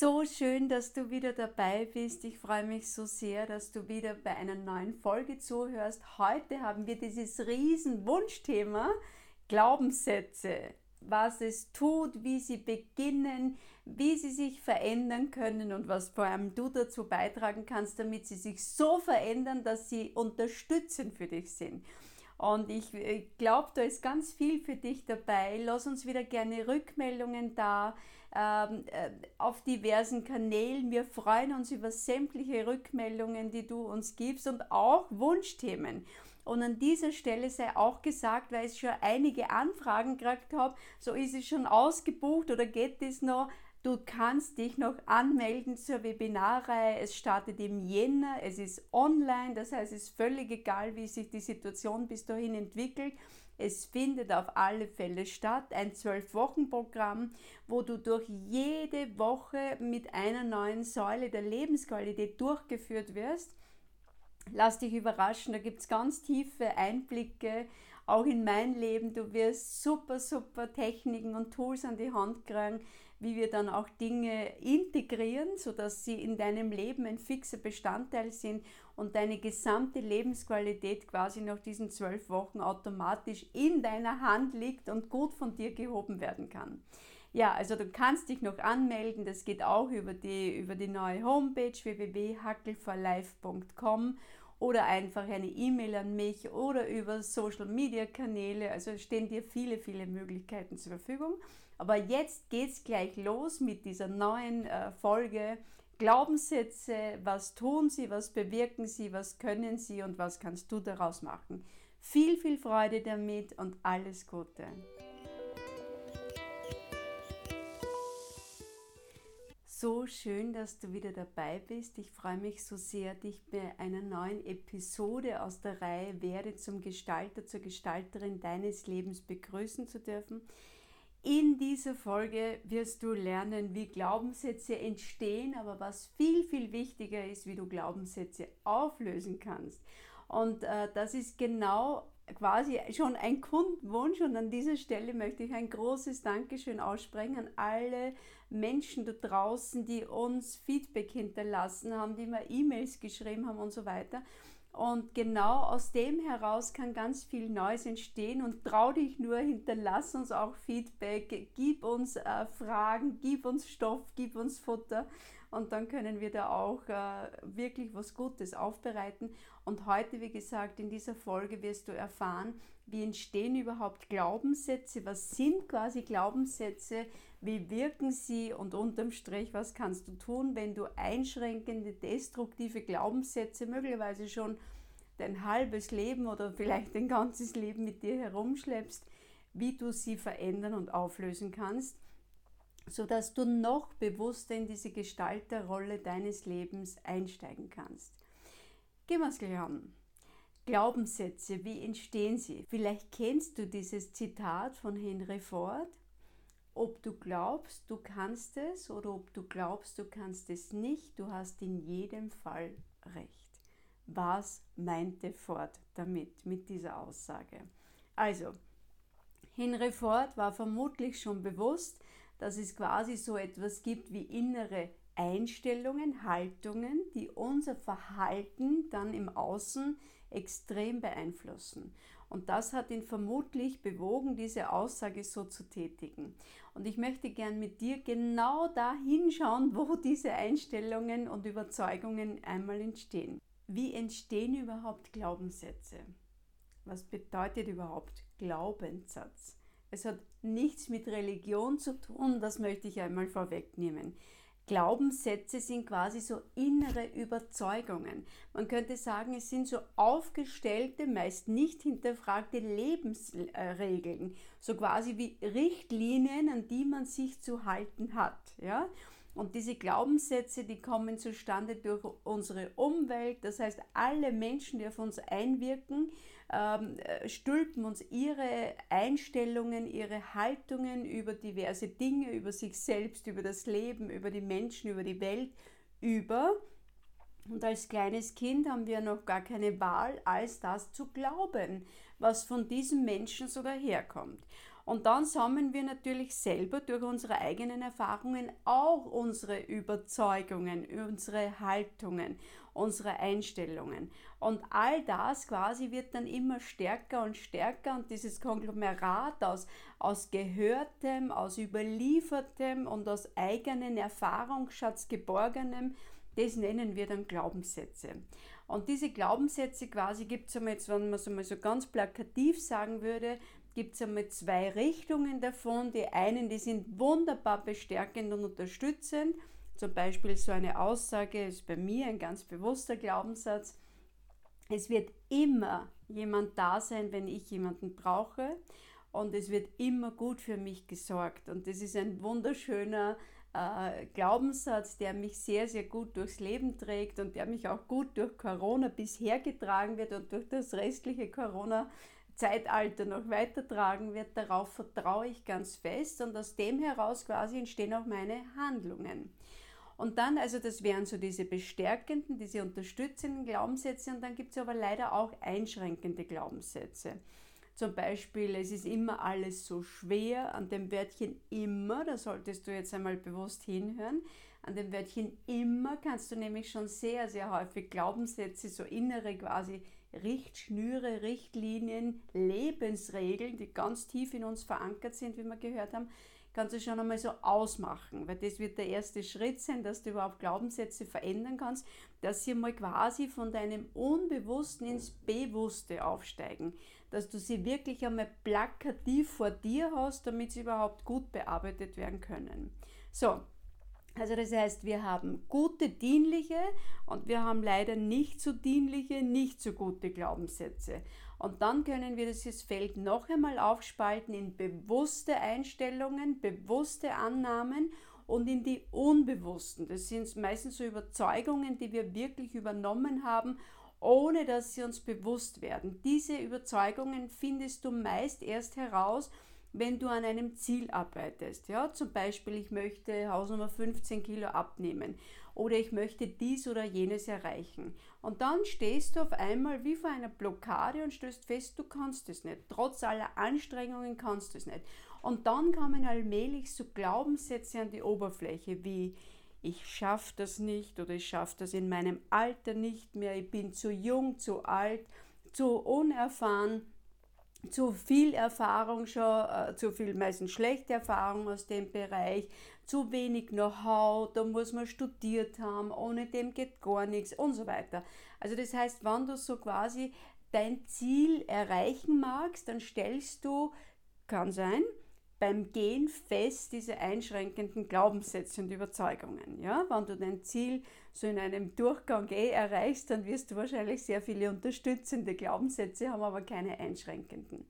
[0.00, 2.22] So schön, dass du wieder dabei bist.
[2.22, 6.00] Ich freue mich so sehr, dass du wieder bei einer neuen Folge zuhörst.
[6.18, 8.90] Heute haben wir dieses riesen Wunschthema
[9.48, 10.72] Glaubenssätze.
[11.00, 16.54] Was es tut, wie sie beginnen, wie sie sich verändern können und was vor allem
[16.54, 21.84] du dazu beitragen kannst, damit sie sich so verändern, dass sie unterstützend für dich sind.
[22.36, 22.92] Und ich
[23.36, 25.60] glaube, da ist ganz viel für dich dabei.
[25.60, 30.90] Lass uns wieder gerne Rückmeldungen da äh, auf diversen Kanälen.
[30.90, 36.06] Wir freuen uns über sämtliche Rückmeldungen, die du uns gibst und auch Wunschthemen.
[36.44, 41.12] Und an dieser Stelle sei auch gesagt, weil ich schon einige Anfragen gekriegt habe, so
[41.12, 43.50] ist es schon ausgebucht oder geht es noch?
[43.82, 46.98] Du kannst dich noch anmelden zur Webinarreihe.
[47.00, 51.28] Es startet im Jänner, es ist online, das heißt, es ist völlig egal, wie sich
[51.30, 53.12] die Situation bis dahin entwickelt.
[53.58, 57.32] Es findet auf alle Fälle statt, ein Zwölf-Wochen-Programm,
[57.66, 63.56] wo du durch jede Woche mit einer neuen Säule der Lebensqualität durchgeführt wirst.
[64.52, 67.66] Lass dich überraschen, da gibt es ganz tiefe Einblicke,
[68.06, 69.12] auch in mein Leben.
[69.12, 72.80] Du wirst super, super Techniken und Tools an die Hand kriegen,
[73.20, 78.64] wie wir dann auch Dinge integrieren, sodass sie in deinem Leben ein fixer Bestandteil sind
[78.98, 85.08] und deine gesamte Lebensqualität quasi nach diesen zwölf Wochen automatisch in deiner Hand liegt und
[85.08, 86.82] gut von dir gehoben werden kann.
[87.32, 91.22] Ja, also du kannst dich noch anmelden, das geht auch über die, über die neue
[91.22, 94.18] Homepage www.hackelforlife.com
[94.58, 98.72] oder einfach eine E-Mail an mich oder über Social Media Kanäle.
[98.72, 101.34] Also stehen dir viele, viele Möglichkeiten zur Verfügung.
[101.76, 105.58] Aber jetzt geht's gleich los mit dieser neuen äh, Folge.
[105.98, 111.22] Glaubenssätze, was tun sie, was bewirken sie, was können sie und was kannst du daraus
[111.22, 111.64] machen.
[111.98, 114.64] Viel, viel Freude damit und alles Gute.
[119.66, 121.98] So schön, dass du wieder dabei bist.
[121.98, 126.80] Ich freue mich so sehr, dich bei einer neuen Episode aus der Reihe Werde zum
[126.80, 130.42] Gestalter, zur Gestalterin deines Lebens begrüßen zu dürfen.
[131.28, 137.44] In dieser Folge wirst du lernen, wie Glaubenssätze entstehen, aber was viel, viel wichtiger ist,
[137.44, 139.78] wie du Glaubenssätze auflösen kannst.
[140.26, 145.52] Und äh, das ist genau quasi schon ein Kundenwunsch und an dieser Stelle möchte ich
[145.52, 148.14] ein großes Dankeschön aussprechen an alle
[148.48, 153.84] Menschen da draußen, die uns Feedback hinterlassen haben, die mir E-Mails geschrieben haben und so
[153.84, 154.22] weiter.
[154.78, 158.42] Und genau aus dem heraus kann ganz viel Neues entstehen.
[158.42, 164.02] Und trau dich nur, hinterlass uns auch Feedback, gib uns äh, Fragen, gib uns Stoff,
[164.14, 165.08] gib uns Futter
[165.50, 169.30] und dann können wir da auch äh, wirklich was Gutes aufbereiten.
[169.64, 172.54] Und heute, wie gesagt, in dieser Folge wirst du erfahren,
[172.86, 177.06] wie entstehen überhaupt Glaubenssätze, was sind quasi Glaubenssätze,
[177.40, 178.52] wie wirken sie?
[178.52, 184.58] Und unterm Strich, was kannst du tun, wenn du einschränkende, destruktive Glaubenssätze möglicherweise schon
[185.16, 189.04] dein halbes Leben oder vielleicht dein ganzes Leben mit dir herumschleppst,
[189.52, 191.96] wie du sie verändern und auflösen kannst
[192.90, 198.14] sodass du noch bewusster in diese Gestalterrolle deines Lebens einsteigen kannst.
[199.06, 199.94] Gehen wir es gleich an.
[200.66, 202.66] Glaubenssätze, wie entstehen sie?
[202.68, 205.88] Vielleicht kennst du dieses Zitat von Henry Ford.
[206.74, 211.28] Ob du glaubst, du kannst es oder ob du glaubst, du kannst es nicht, du
[211.28, 212.76] hast in jedem Fall
[213.14, 213.48] recht.
[214.06, 217.60] Was meinte Ford damit, mit dieser Aussage?
[218.14, 218.52] Also,
[219.56, 221.98] Henry Ford war vermutlich schon bewusst,
[222.38, 229.28] dass es quasi so etwas gibt wie innere Einstellungen, Haltungen, die unser Verhalten dann im
[229.28, 229.98] Außen
[230.30, 231.92] extrem beeinflussen.
[232.28, 236.34] Und das hat ihn vermutlich bewogen, diese Aussage so zu tätigen.
[236.74, 242.80] Und ich möchte gern mit dir genau da hinschauen, wo diese Einstellungen und Überzeugungen einmal
[242.80, 243.40] entstehen.
[243.66, 245.96] Wie entstehen überhaupt Glaubenssätze?
[246.84, 249.57] Was bedeutet überhaupt Glaubenssatz?
[249.90, 254.14] Es hat nichts mit Religion zu tun, das möchte ich einmal vorwegnehmen.
[254.68, 258.26] Glaubenssätze sind quasi so innere Überzeugungen.
[258.52, 266.50] Man könnte sagen, es sind so aufgestellte, meist nicht hinterfragte Lebensregeln, so quasi wie Richtlinien,
[266.50, 268.38] an die man sich zu halten hat.
[268.58, 268.88] Ja?
[269.34, 273.38] Und diese Glaubenssätze, die kommen zustande durch unsere Umwelt.
[273.42, 276.10] Das heißt, alle Menschen, die auf uns einwirken,
[277.26, 284.08] stülpen uns ihre Einstellungen, ihre Haltungen über diverse Dinge, über sich selbst, über das Leben,
[284.08, 285.52] über die Menschen, über die Welt
[286.00, 286.52] über.
[287.48, 291.86] Und als kleines Kind haben wir noch gar keine Wahl, als das zu glauben,
[292.18, 294.44] was von diesem Menschen sogar herkommt.
[294.84, 302.38] Und dann sammeln wir natürlich selber durch unsere eigenen Erfahrungen auch unsere Überzeugungen, unsere Haltungen,
[302.78, 304.10] unsere Einstellungen.
[304.38, 309.66] Und all das quasi wird dann immer stärker und stärker und dieses Konglomerat aus,
[309.98, 315.96] aus Gehörtem, aus Überliefertem und aus eigenen Erfahrungsschatz geborgenem,
[316.36, 318.10] das nennen wir dann Glaubenssätze.
[318.68, 323.02] Und diese Glaubenssätze quasi gibt es jetzt, wenn man es einmal so ganz plakativ sagen
[323.02, 323.38] würde,
[323.74, 325.90] gibt es einmal zwei Richtungen davon.
[325.90, 329.36] Die einen, die sind wunderbar bestärkend und unterstützend.
[329.78, 333.78] Zum Beispiel so eine Aussage ist bei mir ein ganz bewusster Glaubenssatz.
[334.68, 338.56] Es wird immer jemand da sein, wenn ich jemanden brauche.
[339.12, 341.48] Und es wird immer gut für mich gesorgt.
[341.48, 343.16] Und das ist ein wunderschöner
[343.54, 348.08] äh, Glaubenssatz, der mich sehr, sehr gut durchs Leben trägt und der mich auch gut
[348.16, 351.88] durch Corona bisher getragen wird und durch das restliche Corona
[352.34, 357.94] Zeitalter noch weitertragen wird, darauf vertraue ich ganz fest und aus dem heraus quasi entstehen
[357.94, 359.32] auch meine Handlungen.
[359.98, 364.58] Und dann, also das wären so diese bestärkenden, diese unterstützenden Glaubenssätze und dann gibt es
[364.58, 367.14] aber leider auch einschränkende Glaubenssätze.
[367.74, 372.72] Zum Beispiel, es ist immer alles so schwer, an dem Wörtchen immer, da solltest du
[372.72, 374.22] jetzt einmal bewusst hinhören,
[374.62, 379.82] an dem Wörtchen immer kannst du nämlich schon sehr, sehr häufig Glaubenssätze, so innere quasi
[380.12, 386.08] Richtschnüre, Richtlinien, Lebensregeln, die ganz tief in uns verankert sind, wie wir gehört haben,
[386.52, 390.10] kannst du schon einmal so ausmachen, weil das wird der erste Schritt sein, dass du
[390.10, 391.86] überhaupt Glaubenssätze verändern kannst,
[392.20, 396.72] dass sie mal quasi von deinem Unbewussten ins Bewusste aufsteigen,
[397.10, 402.20] dass du sie wirklich einmal plakativ vor dir hast, damit sie überhaupt gut bearbeitet werden
[402.20, 402.70] können.
[403.12, 403.40] So,
[404.18, 406.58] also das heißt, wir haben gute, dienliche
[407.06, 411.02] und wir haben leider nicht so dienliche, nicht so gute Glaubenssätze.
[411.38, 417.92] Und dann können wir dieses Feld noch einmal aufspalten in bewusste Einstellungen, bewusste Annahmen
[418.26, 419.86] und in die unbewussten.
[419.88, 423.58] Das sind meistens so Überzeugungen, die wir wirklich übernommen haben,
[424.00, 426.00] ohne dass sie uns bewusst werden.
[426.04, 429.30] Diese Überzeugungen findest du meist erst heraus,
[429.72, 431.68] wenn du an einem Ziel arbeitest.
[431.68, 431.92] Ja?
[431.92, 435.16] Zum Beispiel, ich möchte Hausnummer 15 Kilo abnehmen
[435.58, 437.94] oder ich möchte dies oder jenes erreichen.
[438.22, 442.28] Und dann stehst du auf einmal wie vor einer Blockade und stellst fest, du kannst
[442.28, 442.62] es nicht.
[442.68, 444.84] Trotz aller Anstrengungen kannst du es nicht.
[445.20, 449.16] Und dann kommen allmählich so Glaubenssätze an die Oberfläche wie
[449.60, 453.72] ich schaffe das nicht oder ich schaffe das in meinem Alter nicht mehr, ich bin
[453.72, 455.04] zu jung, zu alt,
[455.52, 456.82] zu unerfahren
[457.70, 462.48] zu viel Erfahrung schon, äh, zu viel meistens schlechte Erfahrung aus dem Bereich,
[462.84, 467.66] zu wenig Know-how, da muss man studiert haben, ohne dem geht gar nichts und so
[467.66, 468.02] weiter.
[468.40, 470.14] Also das heißt, wenn du so quasi
[470.52, 473.72] dein Ziel erreichen magst, dann stellst du,
[474.26, 474.82] kann sein,
[475.38, 479.60] beim Gehen fest diese einschränkenden Glaubenssätze und Überzeugungen.
[479.62, 479.86] Ja?
[479.88, 480.82] Wenn du dein Ziel
[481.12, 486.22] so in einem Durchgang eh erreichst, dann wirst du wahrscheinlich sehr viele unterstützende Glaubenssätze haben,
[486.22, 487.66] aber keine einschränkenden.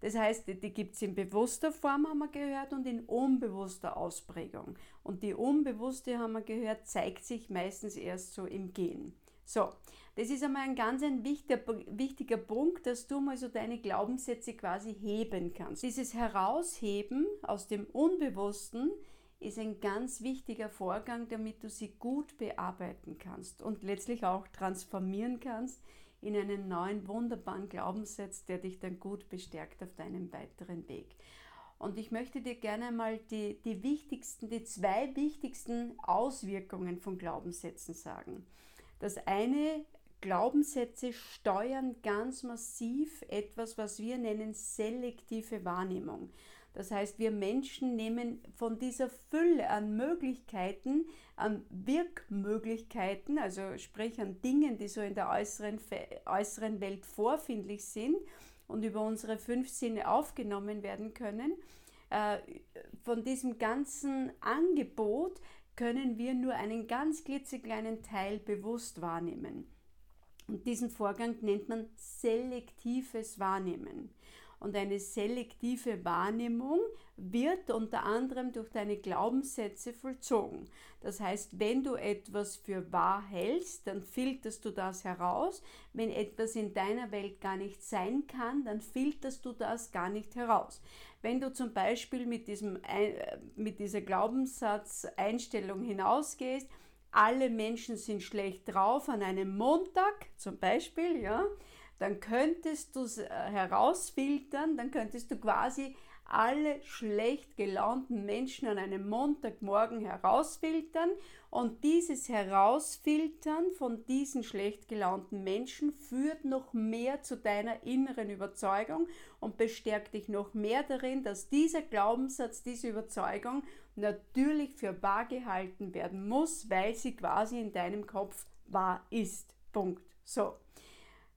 [0.00, 4.76] Das heißt, die gibt es in bewusster Form, haben wir gehört, und in unbewusster Ausprägung.
[5.02, 9.14] Und die unbewusste, haben wir gehört, zeigt sich meistens erst so im Gehen.
[9.44, 9.72] So,
[10.16, 14.54] das ist einmal ein ganz ein wichtiger, wichtiger Punkt, dass du mal so deine Glaubenssätze
[14.54, 15.82] quasi heben kannst.
[15.82, 18.90] Dieses Herausheben aus dem Unbewussten
[19.40, 25.38] ist ein ganz wichtiger Vorgang, damit du sie gut bearbeiten kannst und letztlich auch transformieren
[25.38, 25.82] kannst
[26.22, 31.14] in einen neuen wunderbaren Glaubenssatz, der dich dann gut bestärkt auf deinem weiteren Weg.
[31.78, 37.92] Und ich möchte dir gerne mal die, die wichtigsten, die zwei wichtigsten Auswirkungen von Glaubenssätzen
[37.92, 38.46] sagen.
[38.98, 39.84] Das eine
[40.20, 46.30] Glaubenssätze steuern ganz massiv etwas, was wir nennen selektive Wahrnehmung.
[46.76, 54.42] Das heißt, wir Menschen nehmen von dieser Fülle an Möglichkeiten, an Wirkmöglichkeiten, also sprich an
[54.42, 55.80] Dingen, die so in der äußeren,
[56.26, 58.16] äußeren Welt vorfindlich sind
[58.68, 61.54] und über unsere fünf Sinne aufgenommen werden können,
[62.10, 62.38] äh,
[63.02, 65.40] von diesem ganzen Angebot
[65.76, 69.66] können wir nur einen ganz klitzekleinen Teil bewusst wahrnehmen.
[70.46, 74.10] Und diesen Vorgang nennt man selektives Wahrnehmen.
[74.58, 76.80] Und eine selektive Wahrnehmung
[77.16, 80.68] wird unter anderem durch deine Glaubenssätze vollzogen.
[81.00, 85.62] Das heißt, wenn du etwas für wahr hältst, dann filterst du das heraus.
[85.92, 90.34] Wenn etwas in deiner Welt gar nicht sein kann, dann filterst du das gar nicht
[90.36, 90.80] heraus.
[91.20, 96.68] Wenn du zum Beispiel mit, diesem, äh, mit dieser Glaubenssatzeinstellung hinausgehst,
[97.16, 101.46] alle Menschen sind schlecht drauf an einem Montag zum Beispiel, ja,
[101.98, 105.96] dann könntest du es äh, herausfiltern, dann könntest du quasi
[106.28, 111.10] alle schlecht gelaunten Menschen an einem Montagmorgen herausfiltern
[111.50, 119.06] und dieses Herausfiltern von diesen schlecht gelaunten Menschen führt noch mehr zu deiner inneren Überzeugung
[119.40, 123.62] und bestärkt dich noch mehr darin, dass dieser Glaubenssatz, diese Überzeugung
[123.96, 129.54] natürlich für wahr gehalten werden muss, weil sie quasi in deinem Kopf wahr ist.
[129.72, 130.02] Punkt.
[130.24, 130.54] So.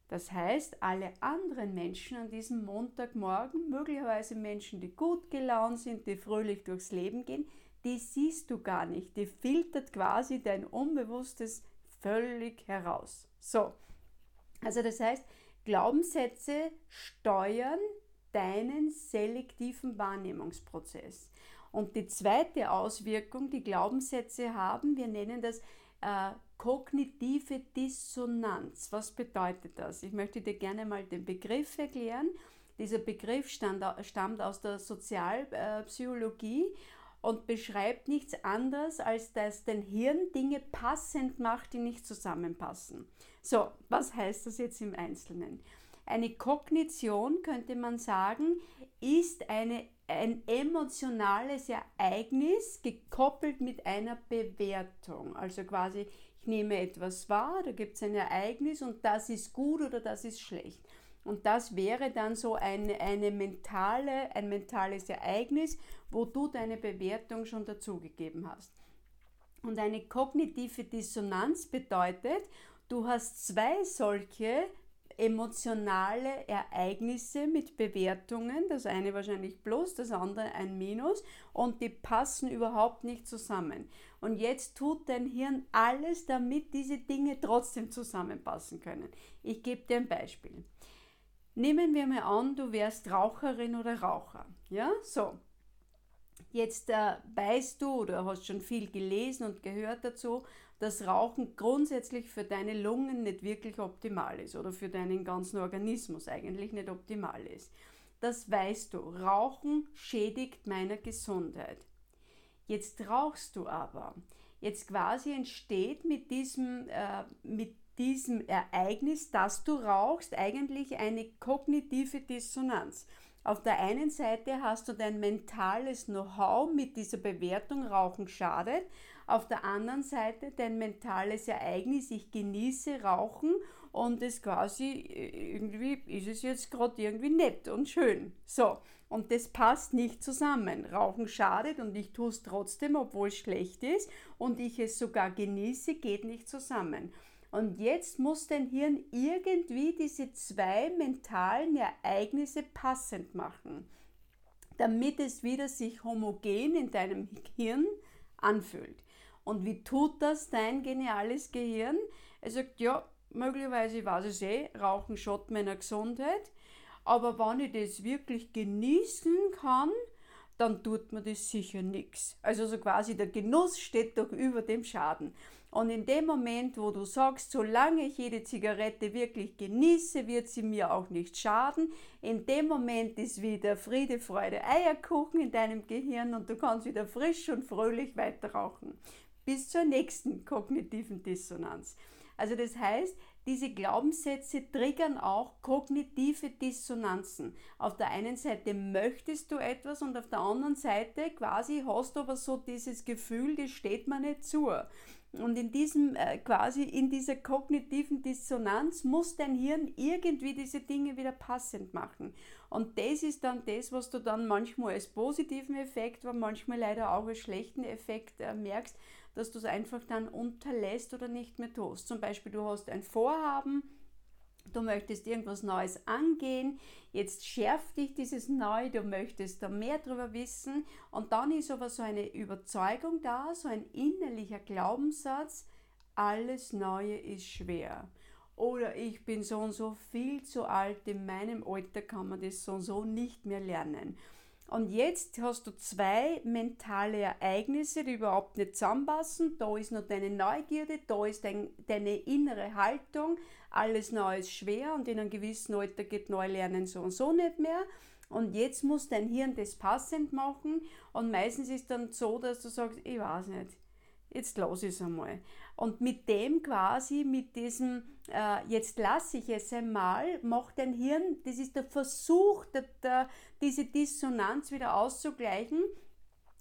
[0.10, 6.18] Das heißt, alle anderen Menschen an diesem Montagmorgen, möglicherweise Menschen, die gut gelaunt sind, die
[6.18, 7.48] fröhlich durchs Leben gehen,
[7.84, 9.16] die siehst du gar nicht.
[9.16, 11.64] Die filtert quasi dein Unbewusstes
[12.02, 13.28] völlig heraus.
[13.40, 13.74] So,
[14.64, 15.24] also das heißt,
[15.64, 17.80] Glaubenssätze steuern
[18.32, 21.30] deinen selektiven Wahrnehmungsprozess.
[21.72, 25.60] Und die zweite Auswirkung, die Glaubenssätze haben, wir nennen das
[26.02, 28.92] äh, kognitive Dissonanz.
[28.92, 30.04] Was bedeutet das?
[30.04, 32.30] Ich möchte dir gerne mal den Begriff erklären.
[32.78, 36.66] Dieser Begriff stand, stammt aus der Sozialpsychologie
[37.22, 43.08] und beschreibt nichts anderes, als dass dein Hirn Dinge passend macht, die nicht zusammenpassen.
[43.42, 45.60] So, was heißt das jetzt im Einzelnen?
[46.06, 48.60] Eine Kognition, könnte man sagen,
[49.00, 55.36] ist eine, ein emotionales Ereignis gekoppelt mit einer Bewertung.
[55.36, 56.08] Also quasi,
[56.42, 60.26] ich nehme etwas wahr, da gibt es ein Ereignis und das ist gut oder das
[60.26, 60.82] ist schlecht.
[61.24, 65.78] Und das wäre dann so eine, eine mentale, ein mentales Ereignis,
[66.10, 68.74] wo du deine Bewertung schon dazugegeben hast.
[69.62, 72.50] Und eine kognitive Dissonanz bedeutet,
[72.88, 74.70] du hast zwei solche
[75.20, 82.50] emotionale Ereignisse mit Bewertungen, das eine wahrscheinlich plus, das andere ein Minus und die passen
[82.50, 83.90] überhaupt nicht zusammen.
[84.22, 89.10] Und jetzt tut dein Hirn alles, damit diese Dinge trotzdem zusammenpassen können.
[89.44, 90.64] Ich gebe dir ein Beispiel.
[91.56, 94.46] Nehmen wir mal an, du wärst Raucherin oder Raucher.
[94.70, 95.38] Ja, so.
[96.52, 100.44] Jetzt äh, weißt du oder hast schon viel gelesen und gehört dazu,
[100.80, 106.28] dass Rauchen grundsätzlich für deine Lungen nicht wirklich optimal ist oder für deinen ganzen Organismus
[106.28, 107.72] eigentlich nicht optimal ist.
[108.22, 109.00] Das weißt du.
[109.00, 111.86] Rauchen schädigt meiner Gesundheit.
[112.68, 114.16] Jetzt rauchst du aber.
[114.62, 122.22] Jetzt quasi entsteht mit diesem, äh, mit diesem Ereignis, dass du rauchst, eigentlich eine kognitive
[122.22, 123.06] Dissonanz.
[123.44, 128.84] Auf der einen Seite hast du dein mentales Know-how mit dieser Bewertung, Rauchen schadet.
[129.30, 133.54] Auf der anderen Seite dein mentales Ereignis, ich genieße Rauchen
[133.92, 138.32] und es quasi, irgendwie ist es jetzt gerade irgendwie nett und schön.
[138.48, 140.84] So, und das passt nicht zusammen.
[140.86, 144.10] Rauchen schadet und ich tue es trotzdem, obwohl es schlecht ist
[144.40, 147.14] und ich es sogar genieße, geht nicht zusammen.
[147.52, 153.88] Und jetzt muss dein Hirn irgendwie diese zwei mentalen Ereignisse passend machen,
[154.78, 157.86] damit es wieder sich homogen in deinem Hirn
[158.38, 159.04] anfühlt.
[159.50, 161.98] Und wie tut das dein geniales Gehirn?
[162.40, 166.52] Er sagt, ja, möglicherweise weiß ich eh, Rauchen schadet meiner Gesundheit,
[167.04, 169.90] aber wenn ich das wirklich genießen kann,
[170.60, 172.38] dann tut mir das sicher nichts.
[172.44, 175.34] Also so quasi der Genuss steht doch über dem Schaden.
[175.72, 180.64] Und in dem Moment, wo du sagst, solange ich jede Zigarette wirklich genieße, wird sie
[180.64, 181.92] mir auch nicht schaden,
[182.22, 187.08] in dem Moment ist wieder Friede, Freude, Eierkuchen in deinem Gehirn und du kannst wieder
[187.08, 189.00] frisch und fröhlich weiter rauchen.
[189.50, 191.98] Bis zur nächsten kognitiven Dissonanz.
[192.38, 197.56] Also das heißt, diese Glaubenssätze triggern auch kognitive Dissonanzen.
[197.80, 202.20] Auf der einen Seite möchtest du etwas und auf der anderen Seite quasi hast du
[202.20, 204.70] aber so dieses Gefühl, das steht mir nicht zu.
[205.32, 211.18] Und in diesem, äh, quasi in dieser kognitiven Dissonanz muss dein Hirn irgendwie diese Dinge
[211.18, 212.36] wieder passend machen.
[212.70, 217.16] Und das ist dann das, was du dann manchmal als positiven Effekt, aber manchmal leider
[217.16, 218.96] auch als schlechten Effekt äh, merkst,
[219.40, 222.10] dass du es einfach dann unterlässt oder nicht mehr tust.
[222.10, 223.84] Zum Beispiel, du hast ein Vorhaben,
[224.74, 226.78] du möchtest irgendwas Neues angehen,
[227.14, 231.90] jetzt schärft dich dieses Neu, du möchtest da mehr darüber wissen und dann ist aber
[231.90, 235.66] so eine Überzeugung da, so ein innerlicher Glaubenssatz,
[236.16, 238.10] alles Neue ist schwer.
[238.58, 242.66] Oder ich bin so und so viel zu alt, in meinem Alter kann man das
[242.66, 244.18] so und so nicht mehr lernen.
[244.70, 249.58] Und jetzt hast du zwei mentale Ereignisse, die überhaupt nicht zusammenpassen.
[249.58, 253.38] Da ist noch deine Neugierde, da ist dein, deine innere Haltung.
[253.72, 257.58] Alles neu ist schwer und in einem gewissen Alter geht Neulernen so und so nicht
[257.58, 257.84] mehr.
[258.30, 260.82] Und jetzt muss dein Hirn das passend machen.
[261.14, 263.76] Und meistens ist dann so, dass du sagst, ich weiß nicht,
[264.30, 265.40] jetzt lasse ich es einmal.
[265.80, 271.38] Und mit dem quasi, mit diesem, äh, jetzt lasse ich es einmal, macht dein Hirn,
[271.46, 273.30] das ist der Versuch, der, der,
[273.62, 275.82] diese Dissonanz wieder auszugleichen,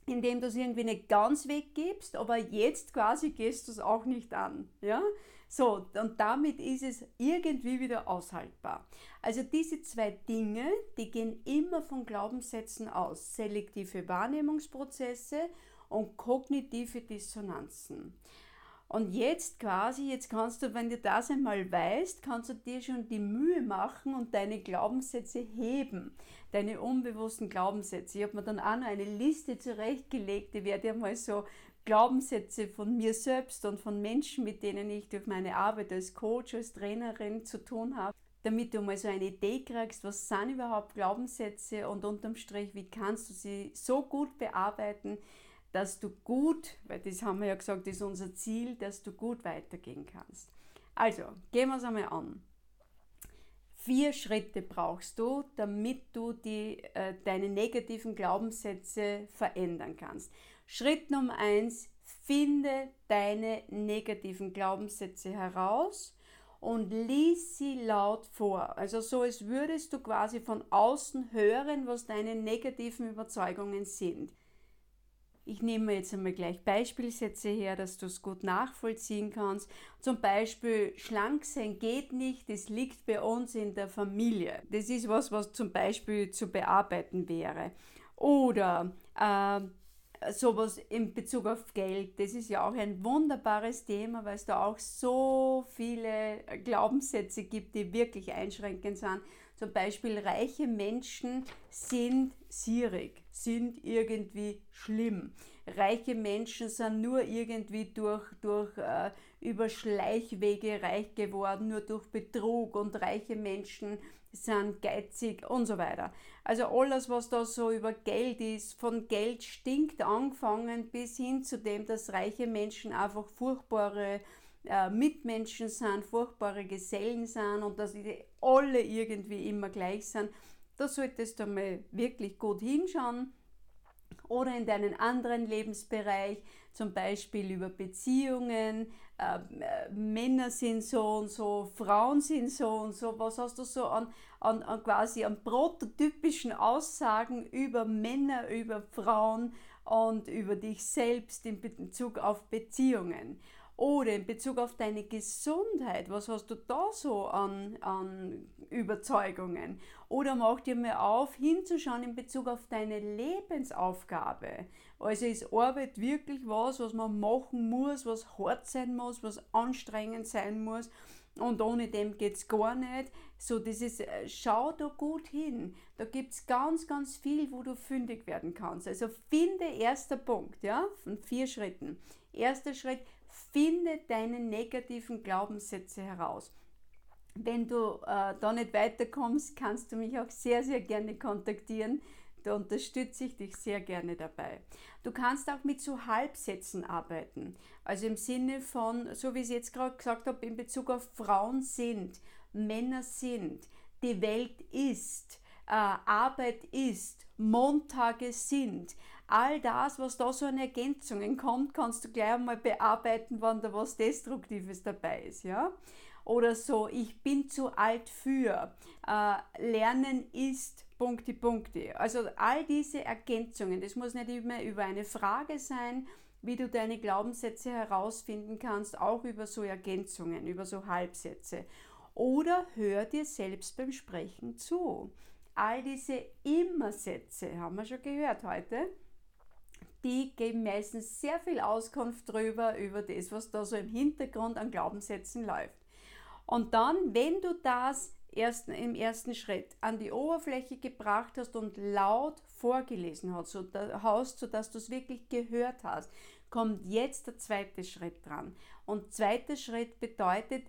[0.07, 4.33] indem du es irgendwie nicht ganz weggibst, aber jetzt quasi gehst du es auch nicht
[4.35, 4.69] an.
[4.83, 5.03] Ja?
[5.49, 8.87] So, und damit ist es irgendwie wieder aushaltbar.
[9.21, 13.35] Also diese zwei Dinge, die gehen immer von Glaubenssätzen aus.
[13.35, 15.49] Selektive Wahrnehmungsprozesse
[15.89, 18.15] und kognitive Dissonanzen.
[18.89, 23.07] Und jetzt quasi, jetzt kannst du, wenn du das einmal weißt, kannst du dir schon
[23.07, 26.17] die Mühe machen und deine Glaubenssätze heben,
[26.53, 28.19] deine unbewussten Glaubenssätze.
[28.19, 31.45] Ich habe mir dann auch noch eine Liste zurechtgelegt, die werde ich mal so
[31.85, 36.55] Glaubenssätze von mir selbst und von Menschen, mit denen ich durch meine Arbeit als Coach,
[36.55, 40.95] als Trainerin zu tun habe, damit du mal so eine Idee kriegst, was sind überhaupt
[40.95, 45.19] Glaubenssätze und unterm Strich, wie kannst du sie so gut bearbeiten,
[45.73, 49.45] dass du gut, weil das haben wir ja gesagt, ist unser Ziel, dass du gut
[49.45, 50.51] weitergehen kannst.
[50.95, 52.43] Also, gehen wir es einmal an.
[53.77, 60.33] Vier Schritte brauchst du, damit du die, äh, deine negativen Glaubenssätze verändern kannst.
[60.67, 66.15] Schritt Nummer eins, finde deine negativen Glaubenssätze heraus
[66.61, 68.77] und lies sie laut vor.
[68.77, 74.33] Also so, als würdest du quasi von außen hören, was deine negativen Überzeugungen sind.
[75.49, 79.71] Ich nehme jetzt einmal gleich Beispielsätze her, dass du es gut nachvollziehen kannst.
[79.99, 84.63] Zum Beispiel, schlank sein geht nicht, das liegt bei uns in der Familie.
[84.71, 87.73] Das ist was, was zum Beispiel zu bearbeiten wäre.
[88.15, 94.35] Oder äh, sowas in Bezug auf Geld, das ist ja auch ein wunderbares Thema, weil
[94.35, 99.23] es da auch so viele Glaubenssätze gibt, die wirklich einschränkend sind.
[99.57, 105.33] Zum Beispiel reiche Menschen sind sierig, sind irgendwie schlimm.
[105.67, 112.75] Reiche Menschen sind nur irgendwie durch, durch äh, über Schleichwege reich geworden, nur durch Betrug
[112.77, 113.99] und reiche Menschen
[114.33, 116.13] sind geizig und so weiter.
[116.45, 121.59] Also alles, was da so über Geld ist, von Geld stinkt angefangen bis hin zu
[121.59, 124.21] dem, dass reiche Menschen einfach furchtbare
[124.65, 130.31] äh, Mitmenschen sind, furchtbare Gesellen sind und dass die alle irgendwie immer gleich sind,
[130.79, 133.33] da solltest du mal wirklich gut hinschauen.
[134.29, 141.73] Oder in deinen anderen Lebensbereich, zum Beispiel über Beziehungen, äh, Männer sind so und so,
[141.75, 143.19] Frauen sind so und so.
[143.19, 149.55] Was hast du so an, an, an quasi an prototypischen Aussagen über Männer, über Frauen
[149.85, 153.41] und über dich selbst in Bezug auf Beziehungen?
[153.79, 159.81] Oder in Bezug auf deine Gesundheit, was hast du da so an, an Überzeugungen?
[160.09, 164.67] Oder mach dir mal auf, hinzuschauen in Bezug auf deine Lebensaufgabe.
[164.99, 170.27] Also ist Arbeit wirklich was, was man machen muss, was hart sein muss, was anstrengend
[170.27, 170.91] sein muss
[171.39, 173.13] und ohne dem geht es gar nicht.
[173.39, 175.77] So dieses, äh, schau da gut hin.
[175.97, 178.89] Da gibt es ganz, ganz viel, wo du fündig werden kannst.
[178.89, 181.97] Also finde erster Punkt, ja, von vier Schritten.
[182.33, 183.01] Erster Schritt,
[183.53, 186.53] Finde deine negativen Glaubenssätze heraus.
[187.35, 192.03] Wenn du äh, da nicht weiterkommst, kannst du mich auch sehr, sehr gerne kontaktieren.
[192.43, 194.61] Da unterstütze ich dich sehr gerne dabei.
[195.03, 197.57] Du kannst auch mit so Halbsätzen arbeiten.
[197.85, 201.09] Also im Sinne von, so wie ich es jetzt gerade gesagt habe, in Bezug auf
[201.15, 202.21] Frauen sind,
[202.53, 203.69] Männer sind,
[204.03, 208.97] die Welt ist, äh, Arbeit ist, Montage sind
[209.29, 213.73] all das, was da so an Ergänzungen kommt, kannst du gleich einmal bearbeiten, wann da
[213.73, 215.71] was Destruktives dabei ist, ja?
[216.25, 218.75] Oder so, ich bin zu alt für,
[219.07, 221.99] äh, Lernen ist Punkte, Punkte.
[221.99, 226.07] Also all diese Ergänzungen, das muss nicht immer über eine Frage sein,
[226.43, 231.65] wie du deine Glaubenssätze herausfinden kannst, auch über so Ergänzungen, über so Halbsätze.
[232.15, 235.13] Oder hör dir selbst beim Sprechen zu.
[235.55, 238.89] All diese Immer-Sätze haben wir schon gehört heute
[240.05, 244.71] die geben meistens sehr viel Auskunft darüber, über das, was da so im Hintergrund an
[244.71, 245.87] Glaubenssätzen läuft.
[246.47, 251.77] Und dann, wenn du das erst, im ersten Schritt an die Oberfläche gebracht hast und
[251.77, 256.11] laut vorgelesen hast, so, hast, sodass du es wirklich gehört hast,
[256.51, 258.57] kommt jetzt der zweite Schritt dran.
[258.87, 260.65] Und zweiter Schritt bedeutet,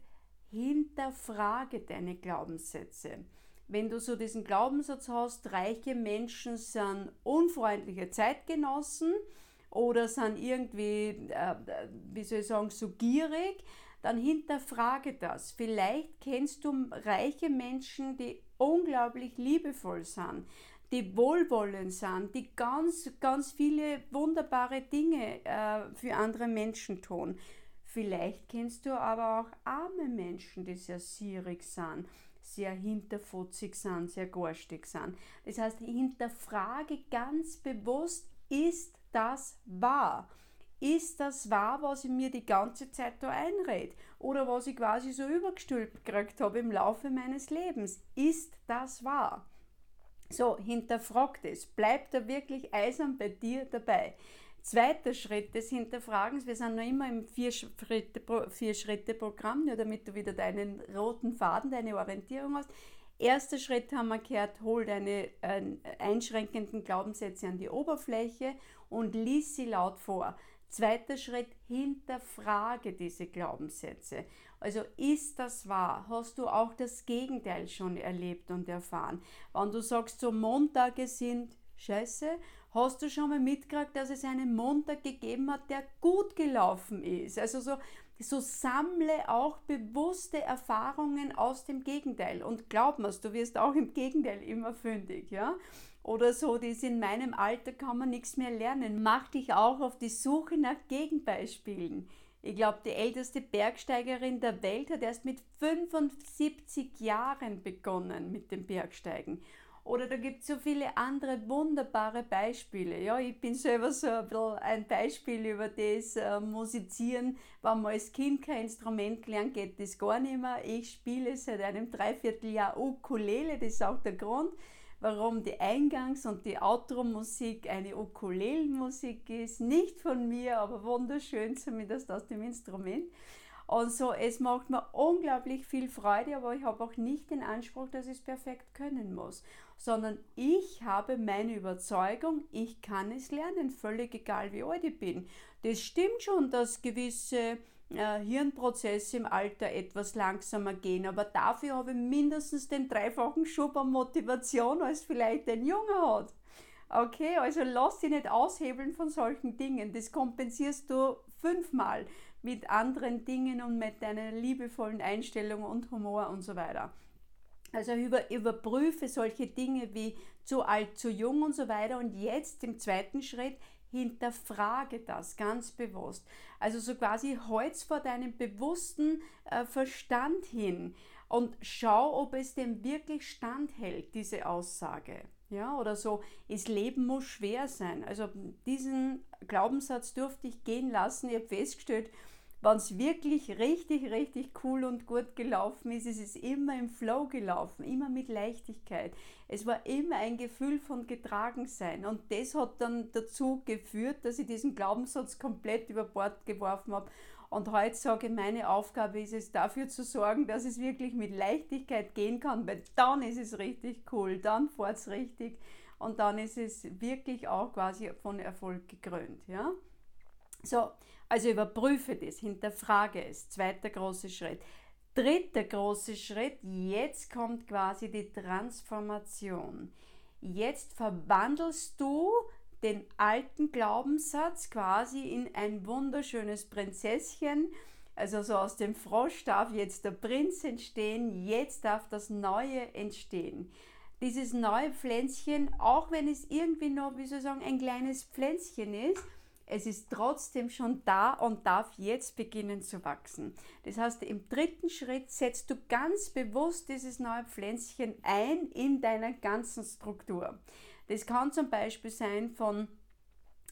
[0.49, 3.19] hinterfrage deine Glaubenssätze
[3.69, 9.13] wenn du so diesen Glaubenssatz hast, reiche Menschen sind unfreundliche Zeitgenossen
[9.69, 11.55] oder sind irgendwie, äh,
[12.11, 13.63] wie soll ich sagen, so gierig,
[14.01, 15.51] dann hinterfrage das.
[15.51, 20.45] Vielleicht kennst du reiche Menschen, die unglaublich liebevoll sind,
[20.91, 27.37] die wohlwollend sind, die ganz, ganz viele wunderbare Dinge äh, für andere Menschen tun.
[27.83, 32.07] Vielleicht kennst du aber auch arme Menschen, die sehr sierig sind,
[32.59, 35.17] sehr hinterfutzig sind, sehr garstig sind.
[35.45, 40.27] Das heißt, hinterfrage ganz bewusst, ist das wahr?
[40.81, 43.95] Ist das wahr, was ich mir die ganze Zeit da einrede?
[44.17, 48.01] Oder was ich quasi so übergestülpt gekriegt habe im Laufe meines Lebens?
[48.15, 49.45] Ist das wahr?
[50.29, 51.65] So, hinterfragt es.
[51.65, 54.15] Bleibt da wirklich eisern bei dir dabei.
[54.61, 60.81] Zweiter Schritt des Hinterfragens, wir sind noch immer im Vier-Schritte-Programm, nur damit du wieder deinen
[60.95, 62.69] roten Faden, deine Orientierung hast.
[63.17, 65.63] Erster Schritt haben wir gehört, hol deine äh,
[65.99, 68.53] einschränkenden Glaubenssätze an die Oberfläche
[68.89, 70.37] und lies sie laut vor.
[70.69, 74.25] Zweiter Schritt, hinterfrage diese Glaubenssätze.
[74.59, 76.05] Also ist das wahr?
[76.09, 79.21] Hast du auch das Gegenteil schon erlebt und erfahren?
[79.53, 82.29] Wenn du sagst, so Montage sind scheiße,
[82.71, 87.39] hast du schon mal mitgekriegt, dass es einen Montag gegeben hat, der gut gelaufen ist?
[87.39, 87.77] Also so,
[88.19, 92.43] so sammle auch bewusste Erfahrungen aus dem Gegenteil.
[92.43, 95.55] Und glaub mir, du wirst auch im Gegenteil immer fündig, ja?
[96.03, 99.03] oder so, ist in meinem Alter, kann man nichts mehr lernen.
[99.03, 102.09] Mach dich auch auf die Suche nach Gegenbeispielen.
[102.41, 108.65] Ich glaube, die älteste Bergsteigerin der Welt hat erst mit 75 Jahren begonnen mit dem
[108.65, 109.43] Bergsteigen.
[109.83, 113.01] Oder da gibt es so viele andere wunderbare Beispiele.
[113.01, 117.37] Ja, ich bin selber so ein, ein Beispiel über das äh, Musizieren.
[117.61, 120.63] Wenn man als Kind kein Instrument lernt, geht das gar nicht mehr.
[120.63, 124.53] Ich spiele seit einem Dreivierteljahr Ukulele, das ist auch der Grund
[125.01, 129.61] warum die Eingangs- und die Outro-Musik eine Ukulelen-Musik ist.
[129.61, 133.05] Nicht von mir, aber wunderschön, zumindest aus dem Instrument.
[133.65, 137.87] Und so, es macht mir unglaublich viel Freude, aber ich habe auch nicht den Anspruch,
[137.89, 139.43] dass ich es perfekt können muss,
[139.79, 145.27] sondern ich habe meine Überzeugung, ich kann es lernen, völlig egal wie alt ich bin.
[145.63, 147.57] Das stimmt schon, dass gewisse
[147.89, 153.77] äh, Hirnprozesse im Alter etwas langsamer gehen, aber dafür habe ich mindestens den dreifachen Schub
[153.77, 156.33] an Motivation, als vielleicht ein Junge hat.
[156.89, 159.93] Okay, also lass dich nicht aushebeln von solchen Dingen.
[159.93, 162.05] Das kompensierst du fünfmal
[162.41, 166.91] mit anderen Dingen und mit deiner liebevollen Einstellung und Humor und so weiter.
[167.71, 171.97] Also über, überprüfe solche Dinge wie zu alt, zu jung und so weiter.
[171.97, 173.57] Und jetzt im zweiten Schritt
[173.91, 176.25] hinterfrage das ganz bewusst.
[176.59, 180.95] Also so quasi Holz vor deinem bewussten äh, Verstand hin
[181.27, 185.21] und schau, ob es dem wirklich standhält, diese Aussage.
[185.49, 188.03] Ja, oder so, das Leben muss schwer sein.
[188.03, 188.29] Also
[188.67, 191.29] diesen Glaubenssatz durfte ich gehen lassen.
[191.29, 192.11] Ich habe festgestellt,
[192.61, 197.27] wenn es wirklich richtig, richtig cool und gut gelaufen ist, ist es immer im Flow
[197.27, 199.13] gelaufen, immer mit Leichtigkeit.
[199.47, 204.47] Es war immer ein Gefühl von Getragensein und das hat dann dazu geführt, dass ich
[204.47, 207.09] diesen Glaubenssatz komplett über Bord geworfen habe.
[207.49, 211.35] Und heute sage ich, meine Aufgabe ist es, dafür zu sorgen, dass es wirklich mit
[211.35, 215.57] Leichtigkeit gehen kann, weil dann ist es richtig cool, dann fährt es richtig
[215.97, 219.47] und dann ist es wirklich auch quasi von Erfolg gekrönt.
[219.47, 219.71] Ja?
[220.63, 220.91] So,
[221.27, 223.49] also überprüfe das, hinterfrage es.
[223.49, 224.61] Zweiter großer Schritt.
[225.15, 229.91] Dritter großer Schritt, jetzt kommt quasi die Transformation.
[230.41, 232.31] Jetzt verwandelst du
[232.83, 237.71] den alten Glaubenssatz quasi in ein wunderschönes Prinzesschen.
[238.15, 243.71] Also so aus dem Frosch darf jetzt der Prinz entstehen, jetzt darf das Neue entstehen.
[244.21, 248.93] Dieses neue Pflänzchen, auch wenn es irgendwie noch, wie soll ich sagen, ein kleines Pflänzchen
[248.93, 249.23] ist,
[249.69, 253.53] es ist trotzdem schon da und darf jetzt beginnen zu wachsen.
[253.83, 259.31] Das heißt, im dritten Schritt setzt du ganz bewusst dieses neue Pflänzchen ein in deiner
[259.31, 260.57] ganzen Struktur.
[261.07, 262.87] Das kann zum Beispiel sein von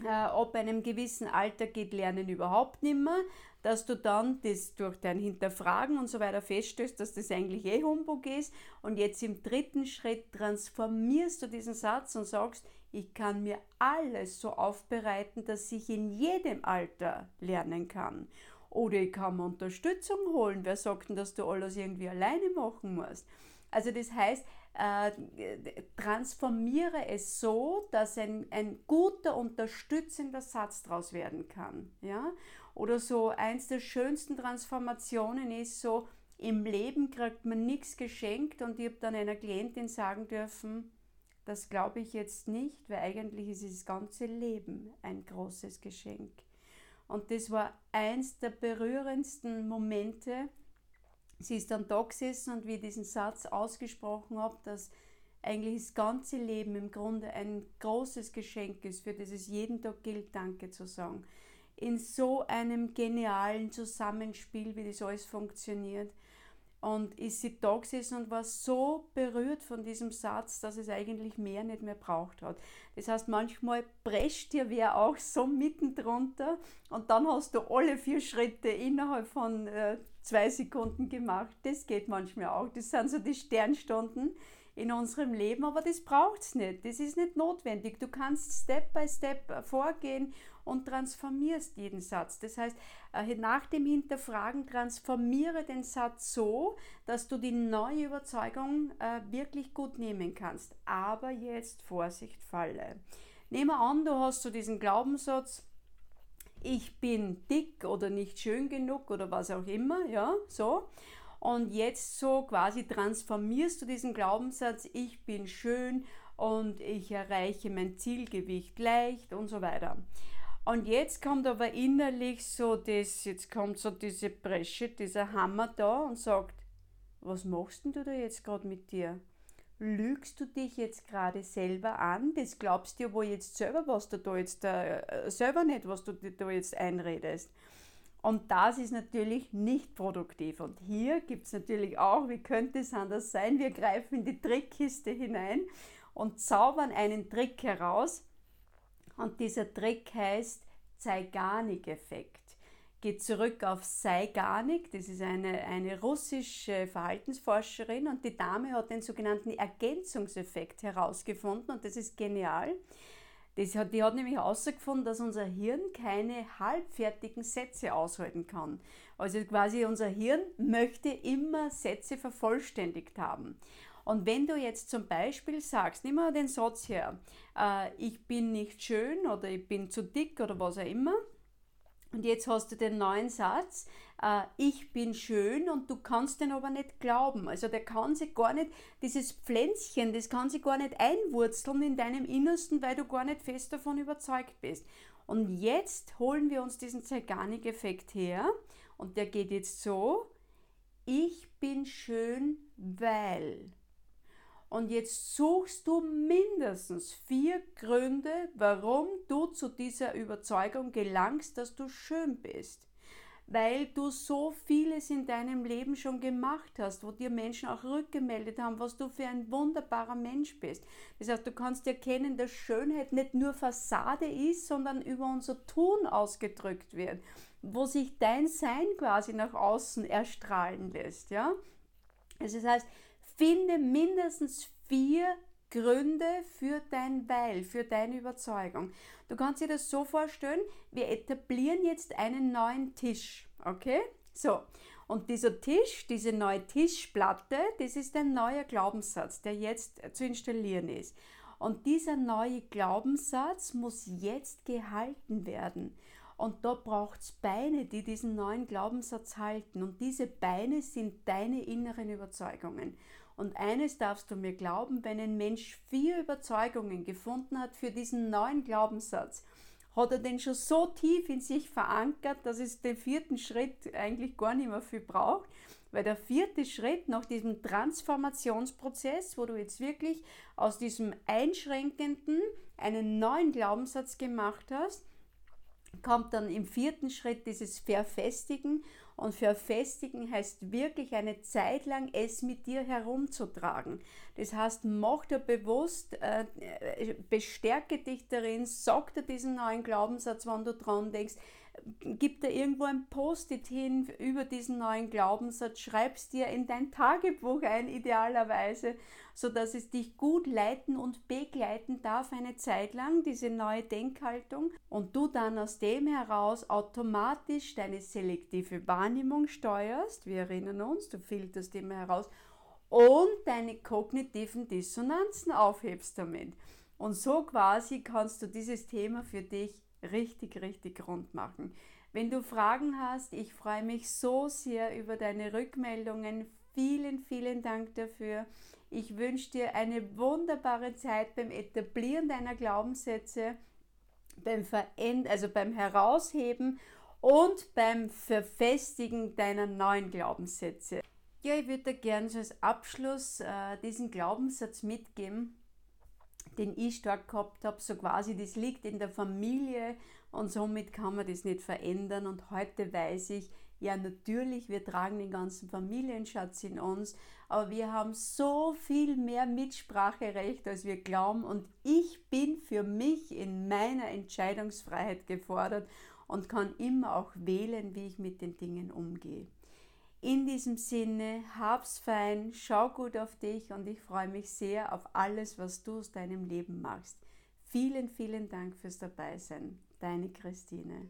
[0.04, 3.24] äh, ab einem gewissen Alter geht Lernen überhaupt nicht mehr,
[3.64, 7.84] dass du dann das durch dein Hinterfragen und so weiter feststellst, dass das eigentlich eh
[7.84, 13.44] Humbug ist und jetzt im dritten Schritt transformierst du diesen Satz und sagst, ich kann
[13.44, 18.28] mir alles so aufbereiten, dass ich in jedem Alter lernen kann.
[18.72, 20.62] Oder ich kann mir Unterstützung holen.
[20.64, 23.28] Wer sagt denn, dass du alles irgendwie alleine machen musst?
[23.70, 25.12] Also das heißt, äh,
[25.96, 31.92] transformiere es so, dass ein, ein guter, unterstützender Satz daraus werden kann.
[32.02, 32.32] Ja?
[32.74, 36.08] Oder so, eins der schönsten Transformationen ist so,
[36.40, 40.92] im Leben kriegt man nichts geschenkt und ich habe dann einer Klientin sagen dürfen,
[41.48, 46.32] das glaube ich jetzt nicht, weil eigentlich ist das ganze Leben ein großes Geschenk.
[47.08, 50.50] Und das war eins der berührendsten Momente.
[51.40, 54.92] Sie ist dann da gesessen und wie ich diesen Satz ausgesprochen habe, dass
[55.42, 60.04] eigentlich das ganze Leben im Grunde ein großes Geschenk ist, für das es jeden Tag
[60.04, 61.24] gilt, Danke zu sagen.
[61.78, 66.12] In so einem genialen Zusammenspiel, wie das alles funktioniert.
[66.80, 71.38] Und ist sie da gesessen und war so berührt von diesem Satz, dass es eigentlich
[71.38, 72.58] mehr nicht mehr braucht hat.
[72.96, 76.60] Das heißt, manchmal prescht dir wer auch so mitten drunter
[76.90, 81.56] und dann hast du alle vier Schritte innerhalb von äh, zwei Sekunden gemacht.
[81.64, 82.70] Das geht manchmal auch.
[82.70, 84.36] Das sind so die Sternstunden
[84.76, 86.86] in unserem Leben, aber das braucht es nicht.
[86.86, 88.00] Das ist nicht notwendig.
[88.00, 90.34] Du kannst Step by Step vorgehen
[90.68, 92.40] und transformierst jeden Satz.
[92.40, 92.78] Das heißt,
[93.14, 99.74] äh, nach dem Hinterfragen transformiere den Satz so, dass du die neue Überzeugung äh, wirklich
[99.74, 100.76] gut nehmen kannst.
[100.86, 102.98] Aber jetzt Vorsicht, Falle.
[103.50, 105.64] Nehmen wir an, du hast so diesen Glaubenssatz,
[106.64, 110.90] ich bin dick oder nicht schön genug oder was auch immer, ja, so.
[111.40, 117.98] Und jetzt so quasi transformierst du diesen Glaubenssatz, ich bin schön und ich erreiche mein
[117.98, 119.98] Zielgewicht leicht und so weiter.
[120.68, 126.00] Und jetzt kommt aber innerlich so das, jetzt kommt so diese Bresche, dieser Hammer da
[126.00, 126.56] und sagt,
[127.22, 129.18] was machst denn du da jetzt gerade mit dir?
[129.80, 132.34] Lügst du dich jetzt gerade selber an?
[132.36, 136.12] Das glaubst du wohl jetzt selber, was du da jetzt äh, selber nicht, was du
[136.12, 137.50] dir da jetzt einredest.
[138.22, 140.60] Und das ist natürlich nicht produktiv.
[140.60, 144.42] Und hier gibt es natürlich auch, wie könnte es anders sein, wir greifen in die
[144.42, 145.62] Trickkiste hinein
[146.14, 148.27] und zaubern einen Trick heraus,
[149.18, 150.64] und dieser Trick heißt
[150.98, 152.42] Zeigarnik-Effekt.
[153.00, 159.04] Geht zurück auf Seigarnik, das ist eine, eine russische Verhaltensforscherin und die Dame hat den
[159.04, 162.74] sogenannten Ergänzungseffekt herausgefunden und das ist genial.
[163.56, 168.80] Das hat, die hat nämlich herausgefunden, dass unser Hirn keine halbfertigen Sätze aushalten kann.
[169.18, 173.60] Also quasi unser Hirn möchte immer Sätze vervollständigt haben.
[174.08, 177.20] Und wenn du jetzt zum Beispiel sagst, nimm mal den Satz her,
[177.60, 181.14] äh, ich bin nicht schön oder ich bin zu dick oder was auch immer,
[182.14, 183.86] und jetzt hast du den neuen Satz,
[184.22, 187.50] äh, ich bin schön und du kannst den aber nicht glauben.
[187.50, 191.98] Also der kann sich gar nicht, dieses Pflänzchen, das kann sich gar nicht einwurzeln in
[191.98, 194.86] deinem Innersten, weil du gar nicht fest davon überzeugt bist.
[195.26, 198.50] Und jetzt holen wir uns diesen Zeigarnik-Effekt her
[198.96, 200.32] und der geht jetzt so,
[201.04, 203.74] ich bin schön, weil.
[204.70, 211.88] Und jetzt suchst du mindestens vier Gründe, warum du zu dieser Überzeugung gelangst, dass du
[211.88, 212.86] schön bist.
[213.50, 218.60] Weil du so vieles in deinem Leben schon gemacht hast, wo dir Menschen auch rückgemeldet
[218.60, 220.84] haben, was du für ein wunderbarer Mensch bist.
[221.18, 226.06] Das heißt, du kannst erkennen, dass Schönheit nicht nur Fassade ist, sondern über unser Tun
[226.08, 227.24] ausgedrückt wird,
[227.62, 231.30] wo sich dein Sein quasi nach außen erstrahlen lässt.
[231.30, 231.54] Ja?
[232.42, 232.88] Also das heißt,
[233.38, 235.36] Finde mindestens vier
[235.70, 236.26] Gründe
[236.58, 238.92] für dein Weil, für deine Überzeugung.
[239.30, 244.02] Du kannst dir das so vorstellen, wir etablieren jetzt einen neuen Tisch, okay?
[244.34, 244.62] So,
[245.08, 250.90] und dieser Tisch, diese neue Tischplatte, das ist ein neuer Glaubenssatz, der jetzt zu installieren
[250.90, 251.16] ist.
[251.60, 255.96] Und dieser neue Glaubenssatz muss jetzt gehalten werden.
[256.38, 259.82] Und da braucht es Beine, die diesen neuen Glaubenssatz halten.
[259.82, 262.96] Und diese Beine sind deine inneren Überzeugungen.
[263.38, 268.32] Und eines darfst du mir glauben, wenn ein Mensch vier Überzeugungen gefunden hat für diesen
[268.32, 269.44] neuen Glaubenssatz,
[269.96, 274.38] hat er den schon so tief in sich verankert, dass es den vierten Schritt eigentlich
[274.38, 275.50] gar nicht mehr viel braucht.
[275.92, 280.24] Weil der vierte Schritt nach diesem Transformationsprozess, wo du jetzt wirklich
[280.56, 282.42] aus diesem einschränkenden
[282.76, 285.06] einen neuen Glaubenssatz gemacht hast,
[286.02, 288.84] kommt dann im vierten Schritt dieses Verfestigen
[289.18, 294.00] und verfestigen heißt wirklich eine Zeit lang es mit dir herumzutragen.
[294.36, 296.46] Das heißt, mach dir bewusst, äh,
[297.28, 301.36] bestärke dich darin, sag dir diesen neuen Glaubenssatz, wenn du dran denkst,
[302.00, 307.62] gib dir irgendwo ein Post-it hin über diesen neuen Glaubenssatz, schreibst dir in dein Tagebuch
[307.62, 308.96] ein, idealerweise,
[309.34, 315.16] sodass es dich gut leiten und begleiten darf eine Zeit lang, diese neue Denkhaltung, und
[315.16, 320.26] du dann aus dem heraus automatisch deine selektive Wahrnehmung steuerst.
[320.26, 322.30] Wir erinnern uns, du filterst immer heraus
[322.90, 326.54] und deine kognitiven Dissonanzen aufhebst damit.
[326.98, 331.74] Und so quasi kannst du dieses Thema für dich richtig, richtig rund machen.
[332.14, 336.48] Wenn du Fragen hast, ich freue mich so sehr über deine Rückmeldungen.
[336.74, 338.46] Vielen, vielen Dank dafür.
[338.90, 343.56] Ich wünsche dir eine wunderbare Zeit beim Etablieren deiner Glaubenssätze,
[344.44, 346.80] beim Verend also beim Herausheben
[347.20, 351.02] und beim Verfestigen deiner neuen Glaubenssätze.
[351.44, 355.58] Ja, ich würde dir gerne so als Abschluss äh, diesen Glaubenssatz mitgeben,
[356.58, 359.96] den ich stark gehabt habe, so quasi, das liegt in der Familie
[360.32, 362.28] und somit kann man das nicht verändern.
[362.28, 367.16] Und heute weiß ich, ja, natürlich, wir tragen den ganzen Familienschatz in uns,
[367.48, 371.44] aber wir haben so viel mehr Mitspracherecht, als wir glauben.
[371.44, 375.88] Und ich bin für mich in meiner Entscheidungsfreiheit gefordert
[376.28, 379.48] und kann immer auch wählen, wie ich mit den Dingen umgehe.
[380.28, 385.08] In diesem Sinne, hab's fein, schau gut auf dich und ich freue mich sehr auf
[385.16, 387.18] alles, was du aus deinem Leben machst.
[387.64, 389.80] Vielen, vielen Dank fürs Dabeisein.
[390.02, 391.10] Deine Christine.